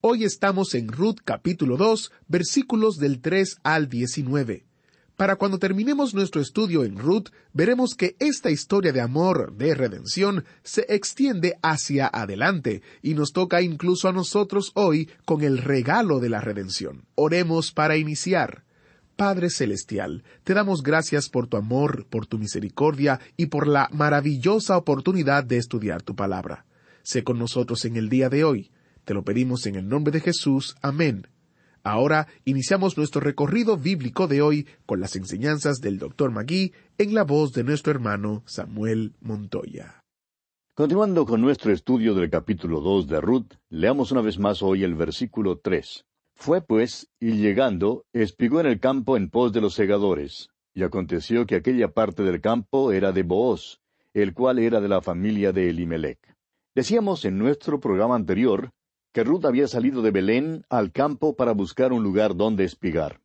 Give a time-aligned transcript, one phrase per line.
[0.00, 4.64] Hoy estamos en Ruth capítulo 2, versículos del 3 al 19.
[5.16, 10.44] Para cuando terminemos nuestro estudio en Ruth, veremos que esta historia de amor, de redención,
[10.62, 16.28] se extiende hacia adelante y nos toca incluso a nosotros hoy con el regalo de
[16.28, 17.04] la redención.
[17.16, 18.62] Oremos para iniciar.
[19.16, 24.76] Padre Celestial, te damos gracias por tu amor, por tu misericordia y por la maravillosa
[24.76, 26.66] oportunidad de estudiar tu palabra.
[27.02, 28.70] Sé con nosotros en el día de hoy.
[29.08, 30.76] Te lo pedimos en el nombre de Jesús.
[30.82, 31.28] Amén.
[31.82, 36.30] Ahora iniciamos nuestro recorrido bíblico de hoy con las enseñanzas del Dr.
[36.30, 40.02] Magui en la voz de nuestro hermano Samuel Montoya.
[40.74, 44.94] Continuando con nuestro estudio del capítulo 2 de Ruth, leamos una vez más hoy el
[44.94, 46.04] versículo 3.
[46.34, 50.50] Fue pues, y llegando, espigó en el campo en pos de los segadores.
[50.74, 53.80] Y aconteció que aquella parte del campo era de Booz,
[54.12, 56.18] el cual era de la familia de Elimelech.
[56.74, 58.70] Decíamos en nuestro programa anterior
[59.18, 63.20] que Ruth había salido de Belén al campo para buscar un lugar donde espigar.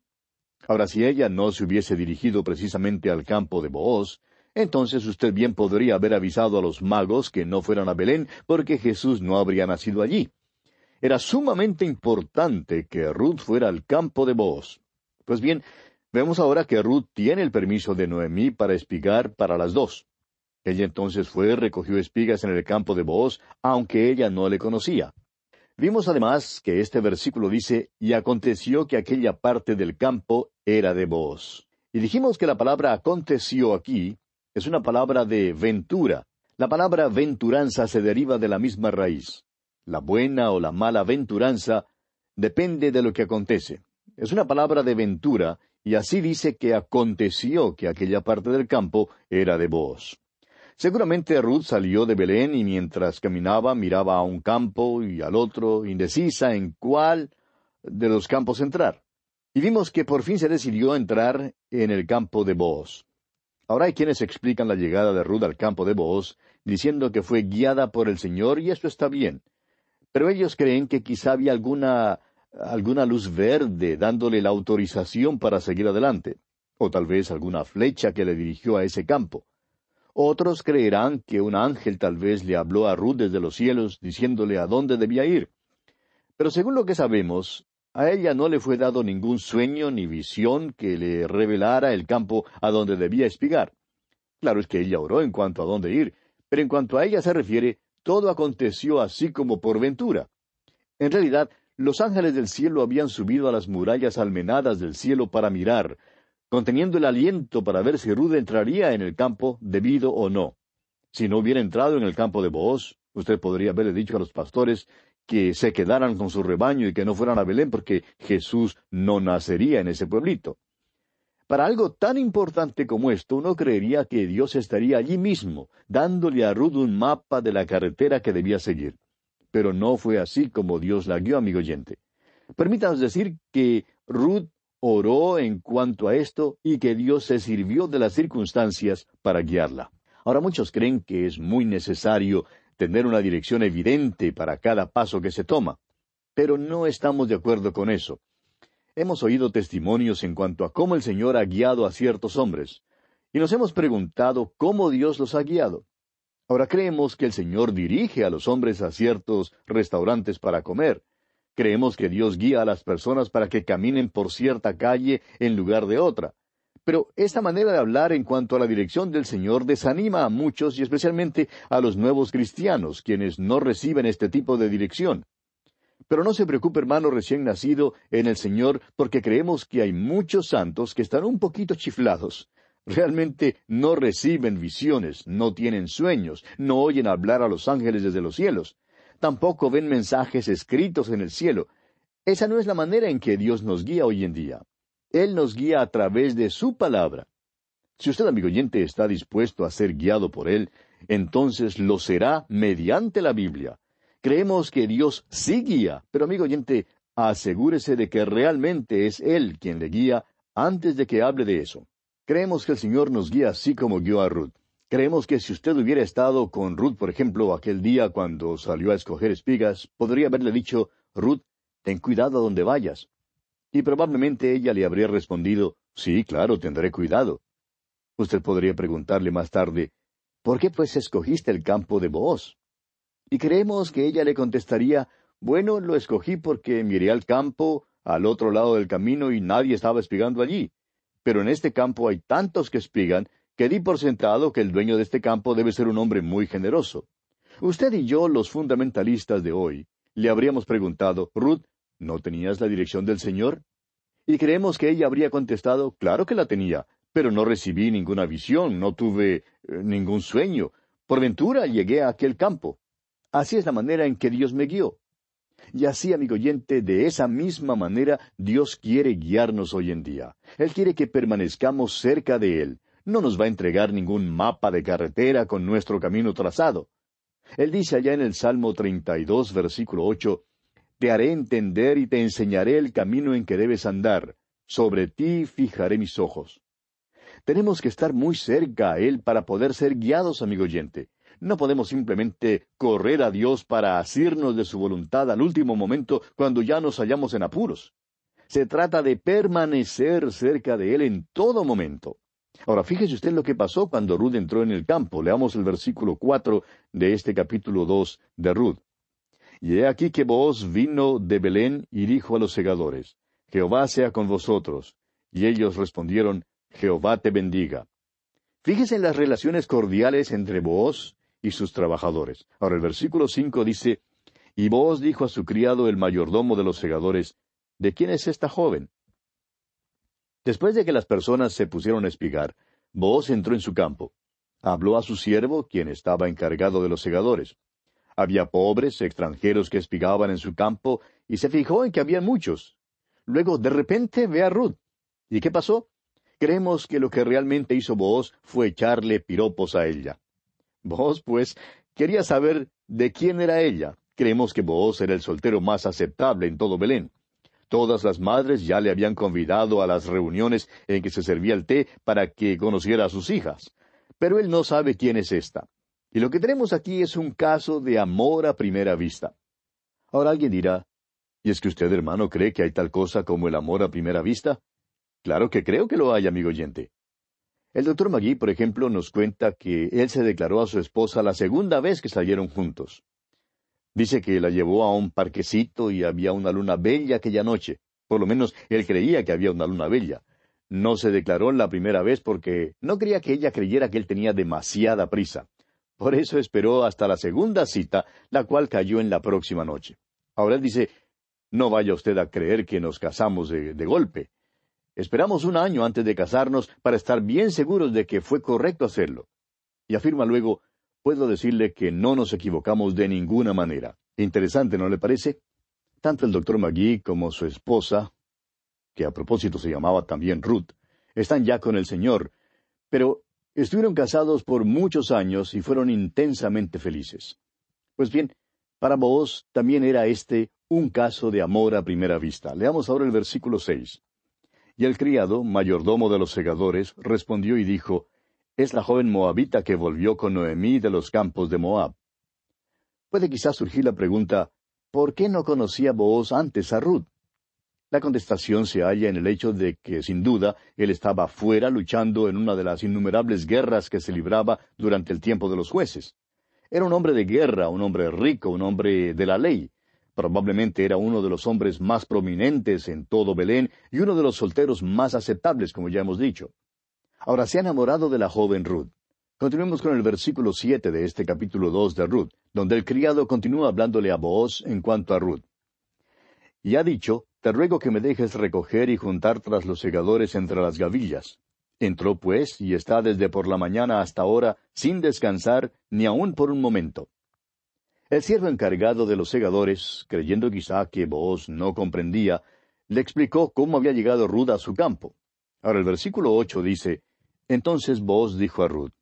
[0.66, 4.20] Ahora, si ella no se hubiese dirigido precisamente al campo de Booz,
[4.56, 8.78] entonces usted bien podría haber avisado a los magos que no fueran a Belén porque
[8.78, 10.30] Jesús no habría nacido allí.
[11.00, 14.80] Era sumamente importante que Ruth fuera al campo de Booz.
[15.24, 15.62] Pues bien,
[16.12, 20.08] vemos ahora que Ruth tiene el permiso de Noemí para espigar para las dos.
[20.64, 25.14] Ella entonces fue, recogió espigas en el campo de Booz, aunque ella no le conocía.
[25.76, 31.06] Vimos además que este versículo dice, y aconteció que aquella parte del campo era de
[31.06, 31.66] Booz.
[31.92, 34.16] Y dijimos que la palabra aconteció aquí
[34.54, 36.28] es una palabra de ventura.
[36.56, 39.44] La palabra venturanza se deriva de la misma raíz.
[39.84, 41.86] La buena o la mala venturanza
[42.36, 43.82] depende de lo que acontece.
[44.16, 49.10] Es una palabra de ventura, y así dice que aconteció que aquella parte del campo
[49.28, 50.20] era de Booz.
[50.76, 55.86] Seguramente Ruth salió de Belén y mientras caminaba miraba a un campo y al otro,
[55.86, 57.30] indecisa en cuál
[57.82, 59.02] de los campos entrar.
[59.54, 63.06] Y vimos que por fin se decidió entrar en el campo de Booz.
[63.68, 67.42] Ahora hay quienes explican la llegada de Ruth al campo de Booz diciendo que fue
[67.42, 69.42] guiada por el Señor y eso está bien.
[70.12, 72.20] Pero ellos creen que quizá había alguna
[72.60, 76.38] alguna luz verde dándole la autorización para seguir adelante,
[76.78, 79.44] o tal vez alguna flecha que le dirigió a ese campo.
[80.16, 84.58] Otros creerán que un ángel tal vez le habló a Ruth desde los cielos diciéndole
[84.58, 85.50] a dónde debía ir.
[86.36, 90.72] Pero según lo que sabemos, a ella no le fue dado ningún sueño ni visión
[90.72, 93.72] que le revelara el campo a donde debía espigar.
[94.40, 96.14] Claro es que ella oró en cuanto a dónde ir,
[96.48, 100.28] pero en cuanto a ella se refiere, todo aconteció así como por ventura.
[101.00, 105.50] En realidad, los ángeles del cielo habían subido a las murallas almenadas del cielo para
[105.50, 105.98] mirar,
[106.48, 110.56] conteniendo el aliento para ver si Ruth entraría en el campo debido o no.
[111.10, 114.32] Si no hubiera entrado en el campo de Booz, usted podría haberle dicho a los
[114.32, 114.88] pastores
[115.26, 119.20] que se quedaran con su rebaño y que no fueran a Belén porque Jesús no
[119.20, 120.58] nacería en ese pueblito.
[121.46, 126.54] Para algo tan importante como esto, uno creería que Dios estaría allí mismo, dándole a
[126.54, 128.96] Ruth un mapa de la carretera que debía seguir.
[129.50, 131.98] Pero no fue así como Dios la guió, amigo oyente.
[132.56, 134.48] Permítanos decir que Ruth
[134.86, 139.90] oró en cuanto a esto y que Dios se sirvió de las circunstancias para guiarla.
[140.26, 142.44] Ahora muchos creen que es muy necesario
[142.76, 145.78] tener una dirección evidente para cada paso que se toma.
[146.34, 148.20] Pero no estamos de acuerdo con eso.
[148.94, 152.82] Hemos oído testimonios en cuanto a cómo el Señor ha guiado a ciertos hombres,
[153.32, 155.86] y nos hemos preguntado cómo Dios los ha guiado.
[156.46, 161.02] Ahora creemos que el Señor dirige a los hombres a ciertos restaurantes para comer.
[161.54, 165.86] Creemos que Dios guía a las personas para que caminen por cierta calle en lugar
[165.86, 166.34] de otra.
[166.84, 170.78] Pero esta manera de hablar en cuanto a la dirección del Señor desanima a muchos
[170.78, 175.24] y especialmente a los nuevos cristianos, quienes no reciben este tipo de dirección.
[176.08, 180.48] Pero no se preocupe, hermano recién nacido en el Señor, porque creemos que hay muchos
[180.48, 182.50] santos que están un poquito chiflados.
[182.84, 188.36] Realmente no reciben visiones, no tienen sueños, no oyen hablar a los ángeles desde los
[188.36, 188.76] cielos,
[189.24, 191.68] tampoco ven mensajes escritos en el cielo.
[192.26, 194.60] Esa no es la manera en que Dios nos guía hoy en día.
[195.10, 197.26] Él nos guía a través de su palabra.
[197.98, 200.68] Si usted, amigo oyente, está dispuesto a ser guiado por Él,
[201.08, 203.78] entonces lo será mediante la Biblia.
[204.20, 206.86] Creemos que Dios sí guía, pero amigo oyente,
[207.16, 211.86] asegúrese de que realmente es Él quien le guía antes de que hable de eso.
[212.26, 214.52] Creemos que el Señor nos guía así como guió a Ruth.
[214.94, 218.94] Creemos que si usted hubiera estado con Ruth, por ejemplo, aquel día cuando salió a
[218.94, 221.40] escoger espigas, podría haberle dicho, Ruth,
[221.82, 223.08] ten cuidado a donde vayas.
[223.72, 227.40] Y probablemente ella le habría respondido, sí, claro, tendré cuidado.
[228.18, 229.90] Usted podría preguntarle más tarde,
[230.44, 232.56] ¿por qué pues escogiste el campo de Booz?
[233.28, 235.08] Y creemos que ella le contestaría,
[235.40, 239.98] bueno, lo escogí porque miré al campo al otro lado del camino y nadie estaba
[239.98, 240.70] espigando allí.
[241.24, 244.96] Pero en este campo hay tantos que espigan que di por sentado que el dueño
[244.96, 247.06] de este campo debe ser un hombre muy generoso.
[247.60, 251.62] Usted y yo, los fundamentalistas de hoy, le habríamos preguntado, Ruth,
[251.98, 253.62] ¿no tenías la dirección del Señor?
[254.26, 258.80] Y creemos que ella habría contestado, claro que la tenía, pero no recibí ninguna visión,
[258.80, 259.42] no tuve eh,
[259.82, 260.72] ningún sueño.
[261.06, 262.78] Por ventura llegué a aquel campo.
[263.30, 264.98] Así es la manera en que Dios me guió.
[265.72, 270.36] Y así, amigo oyente, de esa misma manera Dios quiere guiarnos hoy en día.
[270.58, 272.80] Él quiere que permanezcamos cerca de Él.
[273.06, 276.88] No nos va a entregar ningún mapa de carretera con nuestro camino trazado.
[277.58, 280.42] Él dice allá en el Salmo 32, versículo 8,
[280.98, 284.36] Te haré entender y te enseñaré el camino en que debes andar.
[284.66, 286.62] Sobre ti fijaré mis ojos.
[287.44, 291.10] Tenemos que estar muy cerca a Él para poder ser guiados, amigo oyente.
[291.40, 296.62] No podemos simplemente correr a Dios para asirnos de su voluntad al último momento cuando
[296.62, 297.92] ya nos hallamos en apuros.
[298.46, 302.18] Se trata de permanecer cerca de Él en todo momento.
[302.66, 305.22] Ahora, fíjese usted lo que pasó cuando Ruth entró en el campo.
[305.22, 308.78] Leamos el versículo cuatro de este capítulo dos de Ruth.
[309.60, 313.16] Y he aquí que vos vino de Belén y dijo a los segadores,
[313.50, 314.96] Jehová sea con vosotros.
[315.32, 317.86] Y ellos respondieron, Jehová te bendiga.
[318.62, 322.46] Fíjese en las relaciones cordiales entre vos y sus trabajadores.
[322.60, 324.00] Ahora el versículo cinco dice,
[324.56, 327.36] Y vos dijo a su criado el mayordomo de los segadores,
[327.78, 328.88] ¿De quién es esta joven?
[330.44, 332.54] Después de que las personas se pusieron a espigar,
[332.92, 334.12] vos entró en su campo.
[334.60, 337.56] Habló a su siervo, quien estaba encargado de los segadores.
[338.16, 342.76] Había pobres, extranjeros que espigaban en su campo, y se fijó en que había muchos.
[343.24, 344.76] Luego, de repente, ve a Ruth.
[345.30, 345.88] ¿Y qué pasó?
[346.38, 350.20] Creemos que lo que realmente hizo vos fue echarle piropos a ella.
[350.82, 351.56] Vos, pues,
[351.94, 353.96] quería saber de quién era ella.
[354.14, 357.10] Creemos que vos era el soltero más aceptable en todo Belén.
[357.68, 361.66] Todas las madres ya le habían convidado a las reuniones en que se servía el
[361.66, 363.74] té para que conociera a sus hijas.
[364.18, 365.68] Pero él no sabe quién es esta.
[366.12, 369.34] Y lo que tenemos aquí es un caso de amor a primera vista.
[370.12, 370.86] Ahora alguien dirá,
[371.42, 374.22] ¿y es que usted, hermano, cree que hay tal cosa como el amor a primera
[374.22, 374.60] vista?
[375.24, 376.92] Claro que creo que lo hay, amigo oyente.
[377.72, 381.34] El doctor Magui, por ejemplo, nos cuenta que él se declaró a su esposa la
[381.34, 383.02] segunda vez que salieron juntos.
[383.94, 387.78] Dice que la llevó a un parquecito y había una luna bella aquella noche.
[388.08, 390.22] Por lo menos él creía que había una luna bella.
[390.68, 394.32] No se declaró la primera vez porque no quería que ella creyera que él tenía
[394.32, 395.46] demasiada prisa.
[395.96, 399.96] Por eso esperó hasta la segunda cita, la cual cayó en la próxima noche.
[400.34, 400.90] Ahora él dice,
[401.52, 404.30] no vaya usted a creer que nos casamos de, de golpe.
[404.96, 409.28] Esperamos un año antes de casarnos para estar bien seguros de que fue correcto hacerlo.
[409.86, 410.62] Y afirma luego,
[411.04, 413.98] puedo decirle que no nos equivocamos de ninguna manera.
[414.16, 415.38] Interesante, ¿no le parece?
[416.00, 418.10] Tanto el doctor Magui como su esposa,
[418.94, 420.72] que a propósito se llamaba también Ruth,
[421.14, 422.32] están ya con el Señor,
[422.88, 423.22] pero
[423.54, 427.38] estuvieron casados por muchos años y fueron intensamente felices.
[427.96, 428.32] Pues bien,
[428.78, 432.54] para vos también era este un caso de amor a primera vista.
[432.54, 434.02] Leamos ahora el versículo seis.
[434.74, 438.06] Y el criado, mayordomo de los segadores, respondió y dijo,
[438.56, 441.92] Es la joven moabita que volvió con Noemí de los campos de Moab.
[443.10, 444.52] Puede quizás surgir la pregunta,
[444.92, 447.04] ¿por qué no conocía Booz antes a Ruth?
[447.90, 452.28] La contestación se halla en el hecho de que, sin duda, él estaba fuera luchando
[452.28, 456.14] en una de las innumerables guerras que se libraba durante el tiempo de los jueces.
[456.70, 459.72] Era un hombre de guerra, un hombre rico, un hombre de la ley.
[460.14, 464.36] Probablemente era uno de los hombres más prominentes en todo Belén y uno de los
[464.36, 466.52] solteros más aceptables, como ya hemos dicho.
[467.20, 468.88] Ahora se ha enamorado de la joven Ruth.
[469.38, 473.68] Continuemos con el versículo siete de este capítulo dos de Ruth, donde el criado continúa
[473.68, 475.44] hablándole a Booz en cuanto a Ruth.
[476.62, 480.62] Y ha dicho, te ruego que me dejes recoger y juntar tras los segadores entre
[480.62, 481.38] las gavillas.
[481.80, 486.50] Entró pues y está desde por la mañana hasta ahora sin descansar ni aun por
[486.50, 487.08] un momento.
[488.08, 492.42] El siervo encargado de los segadores, creyendo quizá que Booz no comprendía,
[492.88, 495.16] le explicó cómo había llegado Ruth a su campo.
[495.64, 497.02] Ahora el versículo ocho dice,
[497.48, 498.92] Entonces Booz dijo a Ruth,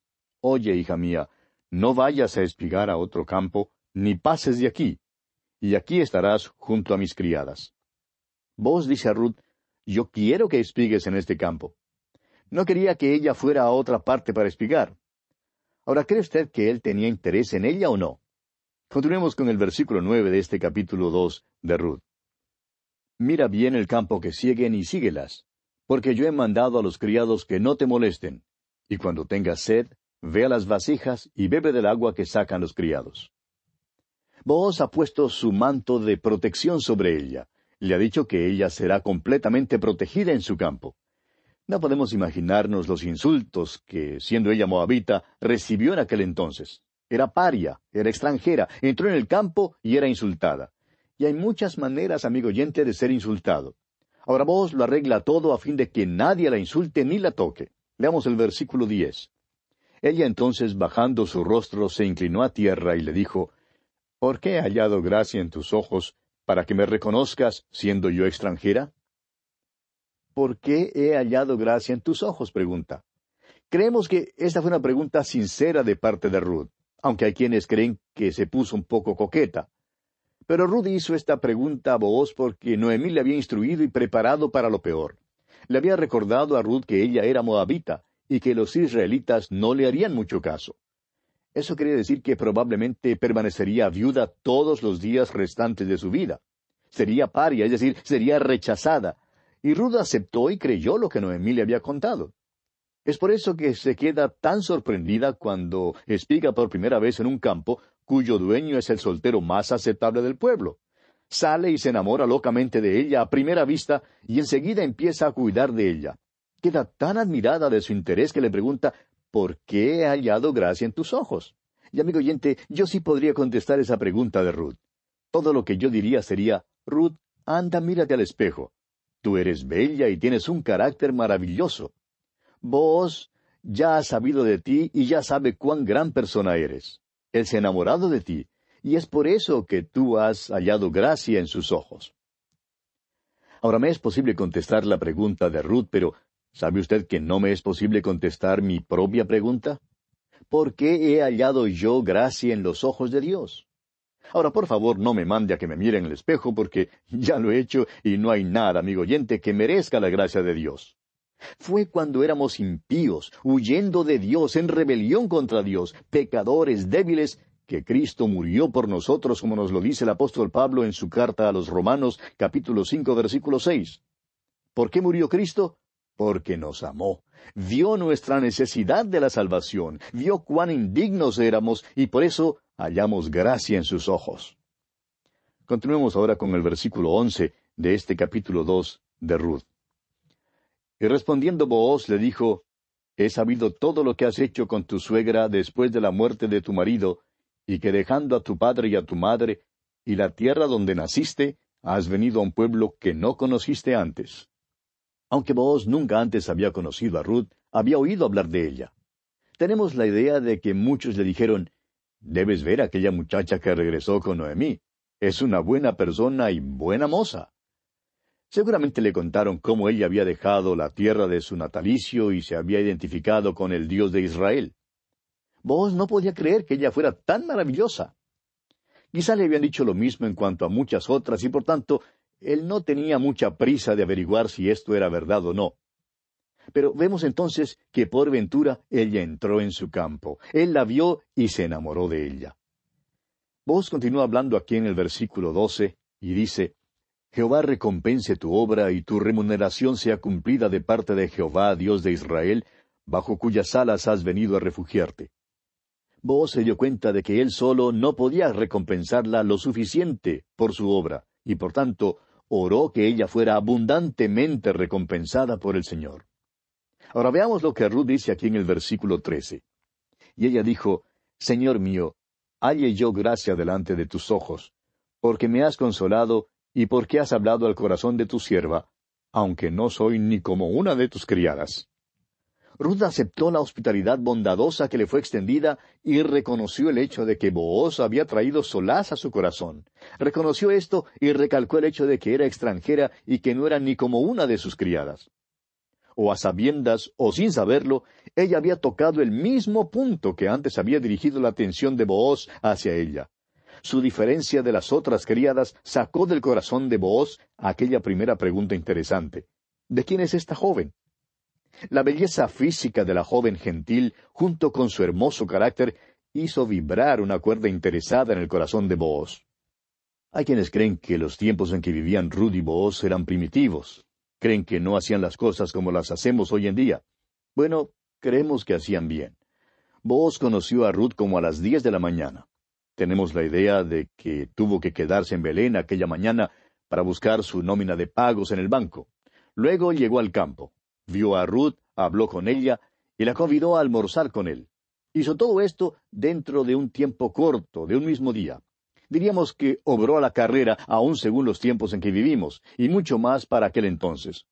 [0.40, 1.28] Oye, hija mía,
[1.72, 5.00] no vayas a espigar a otro campo, ni pases de aquí,
[5.60, 7.74] y aquí estarás junto a mis criadas.
[8.56, 9.40] Vos, dice a Ruth,
[9.86, 11.74] yo quiero que espigues en este campo.
[12.48, 14.96] No quería que ella fuera a otra parte para espigar.
[15.84, 18.20] Ahora, ¿cree usted que él tenía interés en ella o no?
[18.88, 22.02] Continuemos con el versículo nueve de este capítulo dos de Ruth.
[23.18, 25.44] Mira bien el campo que siguen y síguelas,
[25.86, 28.42] porque yo he mandado a los criados que no te molesten,
[28.88, 29.88] y cuando tengas sed,
[30.20, 33.32] ve a las vasijas y bebe del agua que sacan los criados.
[34.44, 37.48] Vos ha puesto su manto de protección sobre ella,
[37.78, 40.94] le ha dicho que ella será completamente protegida en su campo.
[41.66, 46.82] No podemos imaginarnos los insultos que, siendo ella moabita, recibió en aquel entonces.
[47.08, 50.72] Era paria, era extranjera, entró en el campo y era insultada.
[51.18, 53.76] Y hay muchas maneras, amigo oyente, de ser insultado.
[54.24, 57.72] Ahora vos lo arregla todo a fin de que nadie la insulte ni la toque.
[57.98, 59.30] Leamos el versículo diez.
[60.00, 63.50] Ella entonces, bajando su rostro, se inclinó a tierra y le dijo,
[64.18, 68.92] ¿Por qué he hallado gracia en tus ojos para que me reconozcas siendo yo extranjera?
[70.34, 72.52] ¿Por qué he hallado gracia en tus ojos?
[72.52, 73.04] pregunta.
[73.68, 76.68] Creemos que esta fue una pregunta sincera de parte de Ruth,
[77.02, 79.68] aunque hay quienes creen que se puso un poco coqueta.
[80.46, 84.70] Pero Ruth hizo esta pregunta a Booz porque Noemí le había instruido y preparado para
[84.70, 85.18] lo peor.
[85.68, 89.86] Le había recordado a Ruth que ella era moabita y que los israelitas no le
[89.86, 90.76] harían mucho caso.
[91.54, 96.40] Eso quería decir que probablemente permanecería viuda todos los días restantes de su vida.
[96.90, 99.16] Sería paria, es decir, sería rechazada.
[99.62, 102.32] Y Ruth aceptó y creyó lo que Noemí le había contado.
[103.04, 107.38] Es por eso que se queda tan sorprendida cuando espiga por primera vez en un
[107.38, 110.78] campo cuyo dueño es el soltero más aceptable del pueblo.
[111.28, 115.72] Sale y se enamora locamente de ella a primera vista y enseguida empieza a cuidar
[115.72, 116.16] de ella.
[116.60, 118.92] Queda tan admirada de su interés que le pregunta
[119.30, 121.54] ¿por qué he hallado gracia en tus ojos?
[121.90, 124.76] Y amigo oyente, yo sí podría contestar esa pregunta de Ruth.
[125.30, 128.72] Todo lo que yo diría sería, Ruth, anda, mírate al espejo.
[129.20, 131.92] Tú eres bella y tienes un carácter maravilloso.
[132.60, 133.30] Vos
[133.62, 137.01] ya has sabido de ti y ya sabe cuán gran persona eres.
[137.32, 138.46] Él se ha enamorado de ti,
[138.82, 142.14] y es por eso que tú has hallado gracia en sus ojos.
[143.60, 146.14] Ahora me es posible contestar la pregunta de Ruth, pero
[146.52, 149.80] ¿Sabe usted que no me es posible contestar mi propia pregunta?
[150.50, 153.66] ¿Por qué he hallado yo gracia en los ojos de Dios?
[154.34, 157.38] Ahora, por favor, no me mande a que me mire en el espejo, porque ya
[157.38, 160.96] lo he hecho y no hay nada, amigo oyente, que merezca la gracia de Dios.
[161.58, 168.28] Fue cuando éramos impíos, huyendo de Dios, en rebelión contra Dios, pecadores débiles, que Cristo
[168.28, 171.68] murió por nosotros, como nos lo dice el apóstol Pablo en su carta a los
[171.68, 174.02] Romanos, capítulo cinco, versículo seis.
[174.74, 175.78] ¿Por qué murió Cristo?
[176.16, 177.22] porque nos amó.
[177.54, 183.76] Vio nuestra necesidad de la salvación, vio cuán indignos éramos y por eso hallamos gracia
[183.76, 184.56] en sus ojos.
[185.66, 189.64] Continuemos ahora con el versículo once de este capítulo dos de Ruth.
[191.02, 192.62] Y respondiendo Booz le dijo,
[193.16, 196.62] He sabido todo lo que has hecho con tu suegra después de la muerte de
[196.62, 197.18] tu marido,
[197.66, 199.62] y que dejando a tu padre y a tu madre,
[200.04, 204.48] y la tierra donde naciste, has venido a un pueblo que no conociste antes.
[205.28, 208.92] Aunque Booz nunca antes había conocido a Ruth, había oído hablar de ella.
[209.58, 211.68] Tenemos la idea de que muchos le dijeron,
[212.20, 214.80] Debes ver a aquella muchacha que regresó con Noemí.
[215.18, 217.52] Es una buena persona y buena moza.
[218.52, 222.80] Seguramente le contaron cómo ella había dejado la tierra de su natalicio y se había
[222.80, 224.74] identificado con el Dios de Israel.
[225.62, 228.14] Vos no podía creer que ella fuera tan maravillosa.
[229.10, 232.02] Quizá le habían dicho lo mismo en cuanto a muchas otras y por tanto
[232.42, 235.76] él no tenía mucha prisa de averiguar si esto era verdad o no.
[236.74, 240.38] Pero vemos entonces que por ventura ella entró en su campo.
[240.52, 242.54] Él la vio y se enamoró de ella.
[243.64, 246.74] Vos continúa hablando aquí en el versículo doce y dice,
[247.34, 252.12] Jehová recompense tu obra y tu remuneración sea cumplida de parte de Jehová, Dios de
[252.12, 252.66] Israel,
[253.06, 255.30] bajo cuyas alas has venido a refugiarte.
[256.20, 260.90] Vos se dio cuenta de que él solo no podía recompensarla lo suficiente por su
[260.90, 266.26] obra, y por tanto oró que ella fuera abundantemente recompensada por el Señor.
[267.14, 269.62] Ahora veamos lo que Ruth dice aquí en el versículo trece.
[270.36, 271.04] Y ella dijo,
[271.38, 272.14] Señor mío,
[272.60, 274.74] halle yo gracia delante de tus ojos,
[275.20, 278.88] porque me has consolado y porque has hablado al corazón de tu sierva,
[279.32, 281.88] aunque no soy ni como una de tus criadas.
[282.78, 287.50] Ruth aceptó la hospitalidad bondadosa que le fue extendida y reconoció el hecho de que
[287.50, 289.84] Booz había traído solaz a su corazón.
[290.18, 293.94] Reconoció esto y recalcó el hecho de que era extranjera y que no era ni
[293.94, 295.30] como una de sus criadas
[296.16, 298.04] o a sabiendas o sin saberlo,
[298.36, 302.94] ella había tocado el mismo punto que antes había dirigido la atención de Booz hacia
[302.94, 303.30] ella.
[303.82, 309.46] Su diferencia de las otras criadas sacó del corazón de Booz aquella primera pregunta interesante.
[309.88, 310.92] ¿De quién es esta joven?
[311.90, 315.96] La belleza física de la joven gentil, junto con su hermoso carácter,
[316.32, 319.42] hizo vibrar una cuerda interesada en el corazón de Booz.
[320.30, 324.06] Hay quienes creen que los tiempos en que vivían Ruth y Booz eran primitivos,
[324.38, 327.02] creen que no hacían las cosas como las hacemos hoy en día.
[327.56, 329.36] Bueno, creemos que hacían bien.
[330.02, 332.46] Boaz conoció a Ruth como a las diez de la mañana.
[332.94, 336.50] Tenemos la idea de que tuvo que quedarse en Belén aquella mañana
[336.88, 339.08] para buscar su nómina de pagos en el banco.
[339.54, 340.72] Luego llegó al campo,
[341.06, 342.80] vio a Ruth, habló con ella
[343.16, 344.68] y la convidó a almorzar con él.
[345.14, 348.60] Hizo todo esto dentro de un tiempo corto, de un mismo día.
[349.08, 353.18] Diríamos que obró a la carrera aún según los tiempos en que vivimos, y mucho
[353.18, 354.46] más para aquel entonces.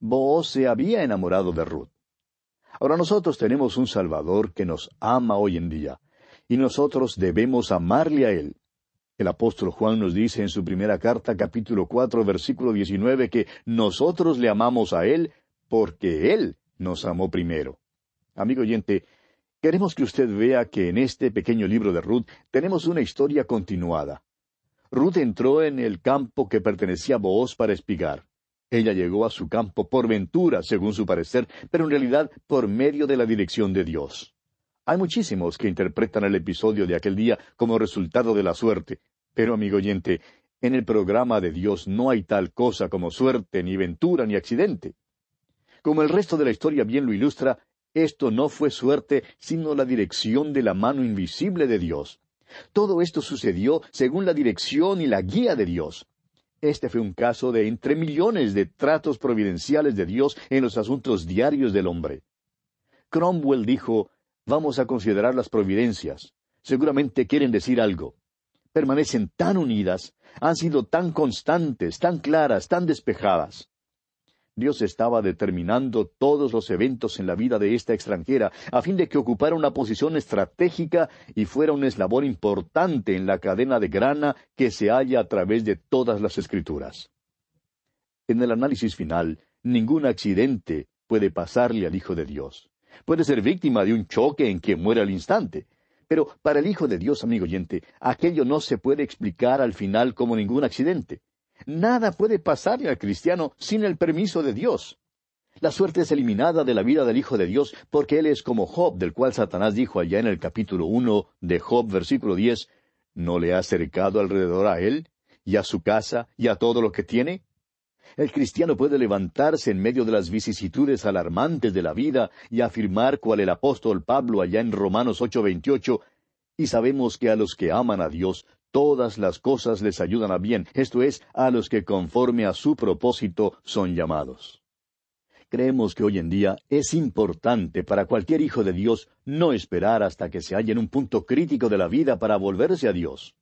[0.00, 1.90] Booz se había enamorado de Ruth.
[2.80, 6.00] Ahora nosotros tenemos un Salvador que nos ama hoy en día,
[6.48, 8.56] y nosotros debemos amarle a Él.
[9.18, 14.38] El apóstol Juan nos dice en su primera carta, capítulo cuatro, versículo diecinueve, que nosotros
[14.38, 15.32] le amamos a Él
[15.68, 17.78] porque Él nos amó primero.
[18.34, 19.04] Amigo oyente,
[19.66, 24.22] Queremos que usted vea que en este pequeño libro de Ruth tenemos una historia continuada.
[24.92, 28.26] Ruth entró en el campo que pertenecía a Booz para espigar.
[28.70, 33.08] Ella llegó a su campo por ventura, según su parecer, pero en realidad por medio
[33.08, 34.35] de la dirección de Dios.
[34.88, 39.00] Hay muchísimos que interpretan el episodio de aquel día como resultado de la suerte,
[39.34, 40.20] pero amigo oyente,
[40.60, 44.94] en el programa de Dios no hay tal cosa como suerte, ni ventura, ni accidente.
[45.82, 47.58] Como el resto de la historia bien lo ilustra,
[47.94, 52.20] esto no fue suerte, sino la dirección de la mano invisible de Dios.
[52.72, 56.06] Todo esto sucedió según la dirección y la guía de Dios.
[56.60, 61.26] Este fue un caso de entre millones de tratos providenciales de Dios en los asuntos
[61.26, 62.22] diarios del hombre.
[63.08, 64.10] Cromwell dijo,
[64.46, 66.32] vamos a considerar las providencias.
[66.62, 68.14] Seguramente quieren decir algo.
[68.72, 73.68] Permanecen tan unidas, han sido tan constantes, tan claras, tan despejadas.
[74.58, 79.06] Dios estaba determinando todos los eventos en la vida de esta extranjera, a fin de
[79.06, 84.34] que ocupara una posición estratégica y fuera un eslabón importante en la cadena de grana
[84.56, 87.10] que se halla a través de todas las escrituras.
[88.28, 92.70] En el análisis final, ningún accidente puede pasarle al Hijo de Dios.
[93.04, 95.66] Puede ser víctima de un choque en que muere al instante.
[96.08, 100.14] Pero para el Hijo de Dios, amigo oyente, aquello no se puede explicar al final
[100.14, 101.20] como ningún accidente.
[101.64, 104.98] Nada puede pasarle al cristiano sin el permiso de Dios.
[105.60, 108.66] La suerte es eliminada de la vida del Hijo de Dios porque Él es como
[108.66, 112.68] Job, del cual Satanás dijo allá en el capítulo uno de Job, versículo diez,
[113.14, 115.08] ¿no le ha acercado alrededor a Él,
[115.44, 117.42] y a su casa, y a todo lo que tiene?
[118.16, 123.20] El cristiano puede levantarse en medio de las vicisitudes alarmantes de la vida y afirmar
[123.20, 126.00] cual el apóstol Pablo allá en Romanos ocho veintiocho,
[126.56, 130.38] y sabemos que a los que aman a Dios todas las cosas les ayudan a
[130.38, 134.62] bien, esto es, a los que conforme a su propósito son llamados.
[135.48, 140.28] Creemos que hoy en día es importante para cualquier hijo de Dios no esperar hasta
[140.28, 143.34] que se halla en un punto crítico de la vida para volverse a Dios.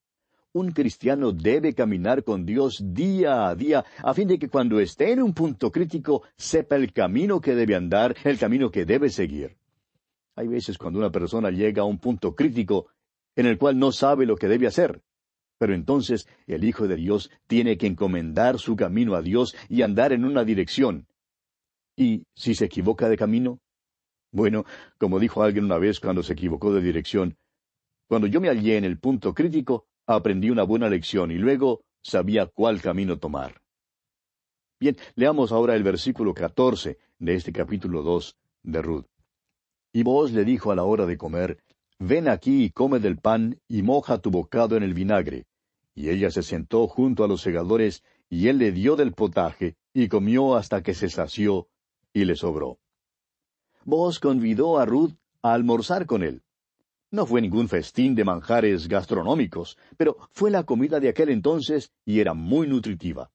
[0.57, 5.11] Un cristiano debe caminar con Dios día a día a fin de que cuando esté
[5.11, 9.57] en un punto crítico sepa el camino que debe andar, el camino que debe seguir.
[10.37, 12.87] Hay veces cuando una persona llega a un punto crítico
[13.35, 15.03] en el cual no sabe lo que debe hacer.
[15.59, 20.13] Pero entonces el Hijo de Dios tiene que encomendar su camino a Dios y andar
[20.13, 21.09] en una dirección.
[21.97, 23.59] ¿Y si se equivoca de camino?
[24.31, 24.67] Bueno,
[24.99, 27.37] como dijo alguien una vez cuando se equivocó de dirección,
[28.07, 32.47] cuando yo me hallé en el punto crítico, aprendí una buena lección y luego sabía
[32.47, 33.61] cuál camino tomar.
[34.81, 39.07] Bien, leamos ahora el versículo catorce de este capítulo dos de Ruth.
[39.93, 41.63] Y vos le dijo a la hora de comer,
[41.99, 45.47] Ven aquí y come del pan y moja tu bocado en el vinagre.
[45.95, 50.09] Y ella se sentó junto a los segadores, y él le dio del potaje, y
[50.09, 51.69] comió hasta que se sació,
[52.13, 52.79] y le sobró.
[53.85, 56.43] Vos convidó a Ruth a almorzar con él.
[57.15, 62.19] No fue ningún festín de manjares gastronómicos, pero fue la comida de aquel entonces y
[62.19, 63.31] era muy nutritiva.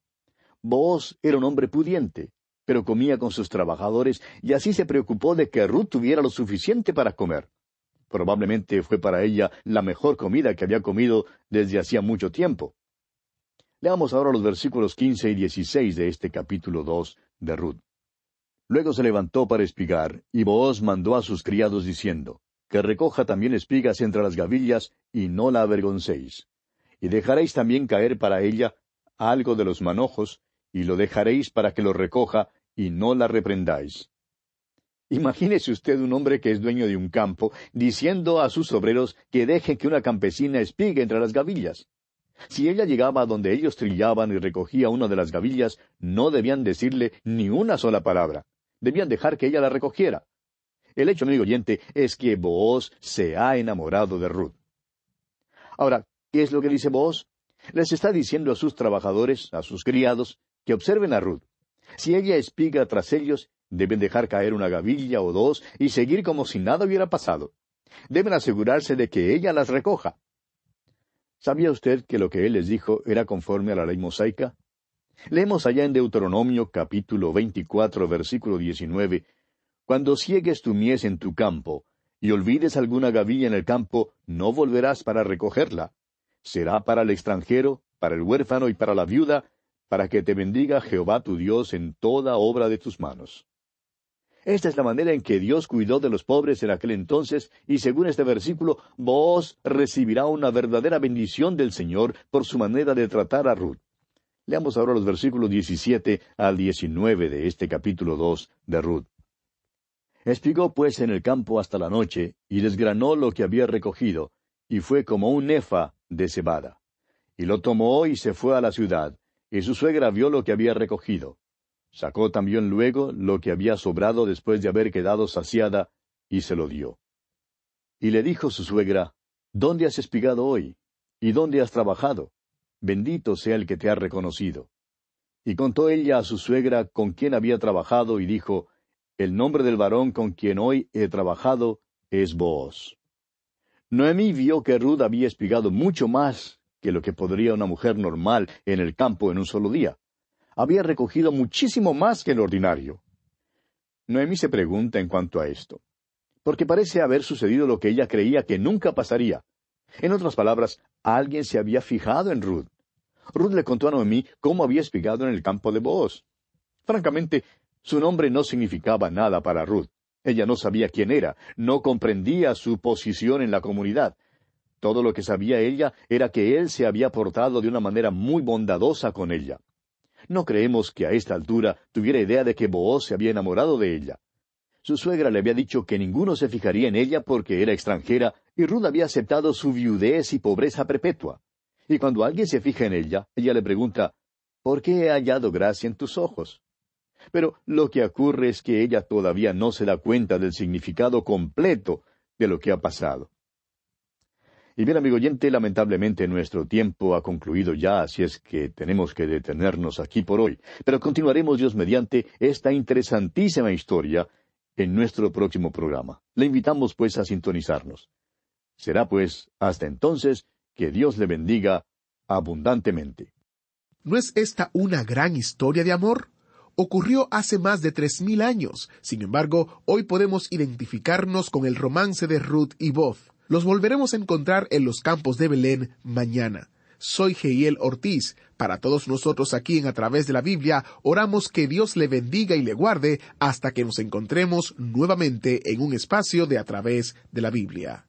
[0.62, 2.30] Vos era un hombre pudiente,
[2.66, 6.94] pero comía con sus trabajadores y así se preocupó de que Ruth tuviera lo suficiente
[6.94, 7.48] para comer.
[8.10, 12.76] Probablemente fue para ella la mejor comida que había comido desde hacía mucho tiempo.
[13.80, 17.80] Leamos ahora los versículos quince y dieciséis de este capítulo dos de Ruth.
[18.68, 23.54] Luego se levantó para espigar, y Booz mandó a sus criados diciendo, que recoja también
[23.54, 26.48] espigas entre las gavillas, y no la avergoncéis.
[27.02, 28.76] Y dejaréis también caer para ella
[29.18, 30.40] algo de los manojos,
[30.72, 34.10] y lo dejaréis para que lo recoja, y no la reprendáis.
[35.10, 39.48] Imagínese usted un hombre que es dueño de un campo, diciendo a sus obreros que
[39.48, 41.88] dejen que una campesina espigue entre las gavillas.
[42.48, 46.64] Si ella llegaba a donde ellos trillaban y recogía una de las gavillas, no debían
[46.64, 48.46] decirle ni una sola palabra.
[48.80, 50.26] Debían dejar que ella la recogiera.
[51.00, 54.54] El hecho, amigo oyente, es que Booz se ha enamorado de Ruth.
[55.78, 57.26] Ahora, ¿qué es lo que dice Booz?
[57.72, 61.44] Les está diciendo a sus trabajadores, a sus criados, que observen a Ruth.
[61.96, 66.44] Si ella espiga tras ellos, deben dejar caer una gavilla o dos y seguir como
[66.44, 67.54] si nada hubiera pasado.
[68.10, 70.18] Deben asegurarse de que ella las recoja.
[71.38, 74.54] ¿Sabía usted que lo que él les dijo era conforme a la ley mosaica?
[75.30, 79.24] Leemos allá en Deuteronomio capítulo 24 versículo 19,
[79.90, 81.84] Cuando ciegues tu mies en tu campo,
[82.22, 85.94] y olvides alguna gavilla en el campo, no volverás para recogerla.
[86.44, 89.46] Será para el extranjero, para el huérfano y para la viuda,
[89.88, 93.48] para que te bendiga Jehová tu Dios en toda obra de tus manos.
[94.46, 97.80] Esta es la manera en que Dios cuidó de los pobres en aquel entonces, y
[97.80, 103.48] según este versículo, vos recibirá una verdadera bendición del Señor por su manera de tratar
[103.48, 103.80] a Ruth.
[104.46, 109.06] Leamos ahora los versículos 17 al 19 de este capítulo 2 de Ruth.
[110.30, 114.32] Espigó pues en el campo hasta la noche, y desgranó lo que había recogido,
[114.68, 116.80] y fue como un nefa de cebada.
[117.36, 119.18] Y lo tomó y se fue a la ciudad,
[119.50, 121.40] y su suegra vio lo que había recogido.
[121.92, 125.90] Sacó también luego lo que había sobrado después de haber quedado saciada,
[126.30, 127.00] y se lo dio.
[128.00, 129.16] Y le dijo su suegra,
[129.52, 130.78] ¿Dónde has espigado hoy?
[131.20, 132.32] ¿Y dónde has trabajado?
[132.82, 134.70] bendito sea el que te ha reconocido.
[135.44, 138.68] Y contó ella a su suegra con quien había trabajado y dijo,
[139.20, 142.96] El nombre del varón con quien hoy he trabajado es Booz.
[143.90, 148.50] Noemí vio que Ruth había espigado mucho más que lo que podría una mujer normal
[148.66, 149.98] en el campo en un solo día.
[150.56, 153.04] Había recogido muchísimo más que el ordinario.
[154.08, 155.82] Noemí se pregunta en cuanto a esto,
[156.42, 159.44] porque parece haber sucedido lo que ella creía que nunca pasaría.
[160.00, 162.68] En otras palabras, alguien se había fijado en Ruth.
[163.34, 166.24] Ruth le contó a Noemí cómo había espigado en el campo de Boaz.
[166.86, 167.44] Francamente,
[167.90, 169.88] su nombre no significaba nada para Ruth.
[170.24, 174.16] Ella no sabía quién era, no comprendía su posición en la comunidad.
[174.80, 178.44] Todo lo que sabía ella era que él se había portado de una manera muy
[178.44, 179.60] bondadosa con ella.
[180.28, 183.96] No creemos que a esta altura tuviera idea de que Booz se había enamorado de
[183.96, 184.20] ella.
[184.84, 188.68] Su suegra le había dicho que ninguno se fijaría en ella porque era extranjera y
[188.68, 191.42] Ruth había aceptado su viudez y pobreza perpetua.
[191.88, 194.14] Y cuando alguien se fija en ella, ella le pregunta,
[194.62, 196.62] ¿por qué he hallado gracia en tus ojos?
[197.32, 202.04] Pero lo que ocurre es que ella todavía no se da cuenta del significado completo
[202.38, 203.30] de lo que ha pasado.
[204.76, 209.28] Y bien, amigo oyente, lamentablemente nuestro tiempo ha concluido ya, así es que tenemos que
[209.28, 210.58] detenernos aquí por hoy.
[210.86, 214.28] Pero continuaremos, Dios mediante, esta interesantísima historia
[214.78, 216.22] en nuestro próximo programa.
[216.36, 218.10] Le invitamos, pues, a sintonizarnos.
[218.78, 221.86] Será pues hasta entonces que Dios le bendiga
[222.28, 223.34] abundantemente.
[224.06, 226.30] ¿No es esta una gran historia de amor?
[226.82, 228.90] Ocurrió hace más de tres mil años.
[229.02, 233.18] Sin embargo, hoy podemos identificarnos con el romance de Ruth y Boz.
[233.50, 236.70] Los volveremos a encontrar en los campos de Belén mañana.
[236.98, 238.38] Soy Geiel Ortiz.
[238.56, 242.56] Para todos nosotros aquí en A través de la Biblia, oramos que Dios le bendiga
[242.56, 247.42] y le guarde hasta que nos encontremos nuevamente en un espacio de A través de
[247.42, 248.09] la Biblia.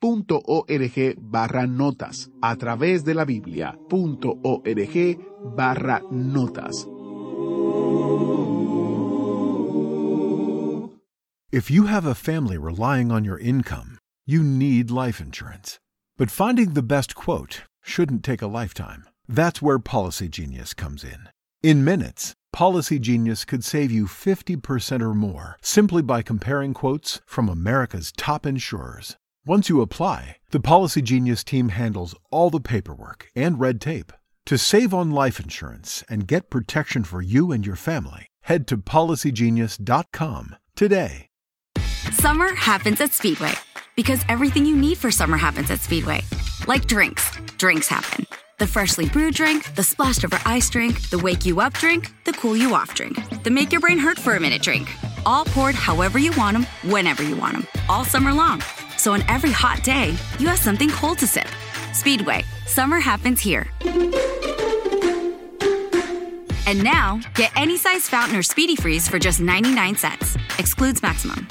[0.00, 5.18] barra notas a través de la biblia.org
[5.56, 6.86] barra notas.
[11.52, 15.78] If you have a family relying on your income, you need life insurance.
[16.18, 19.04] But finding the best quote shouldn't take a lifetime.
[19.28, 21.28] That's where Policy Genius comes in.
[21.62, 27.48] In minutes, Policy Genius could save you 50% or more simply by comparing quotes from
[27.48, 29.16] America's top insurers.
[29.48, 34.12] Once you apply, the Policy Genius team handles all the paperwork and red tape.
[34.46, 38.76] To save on life insurance and get protection for you and your family, head to
[38.76, 41.28] policygenius.com today.
[42.10, 43.52] Summer happens at Speedway
[43.94, 46.22] because everything you need for summer happens at Speedway.
[46.66, 48.26] Like drinks, drinks happen.
[48.58, 52.32] The freshly brewed drink, the splashed over ice drink, the wake you up drink, the
[52.32, 54.92] cool you off drink, the make your brain hurt for a minute drink.
[55.24, 58.60] All poured however you want them, whenever you want them, all summer long.
[58.96, 61.48] So on every hot day, you have something cold to sip.
[61.92, 63.66] Speedway, summer happens here.
[66.66, 70.36] And now, get any size fountain or speedy freeze for just 99 cents.
[70.58, 71.46] Excludes maximum.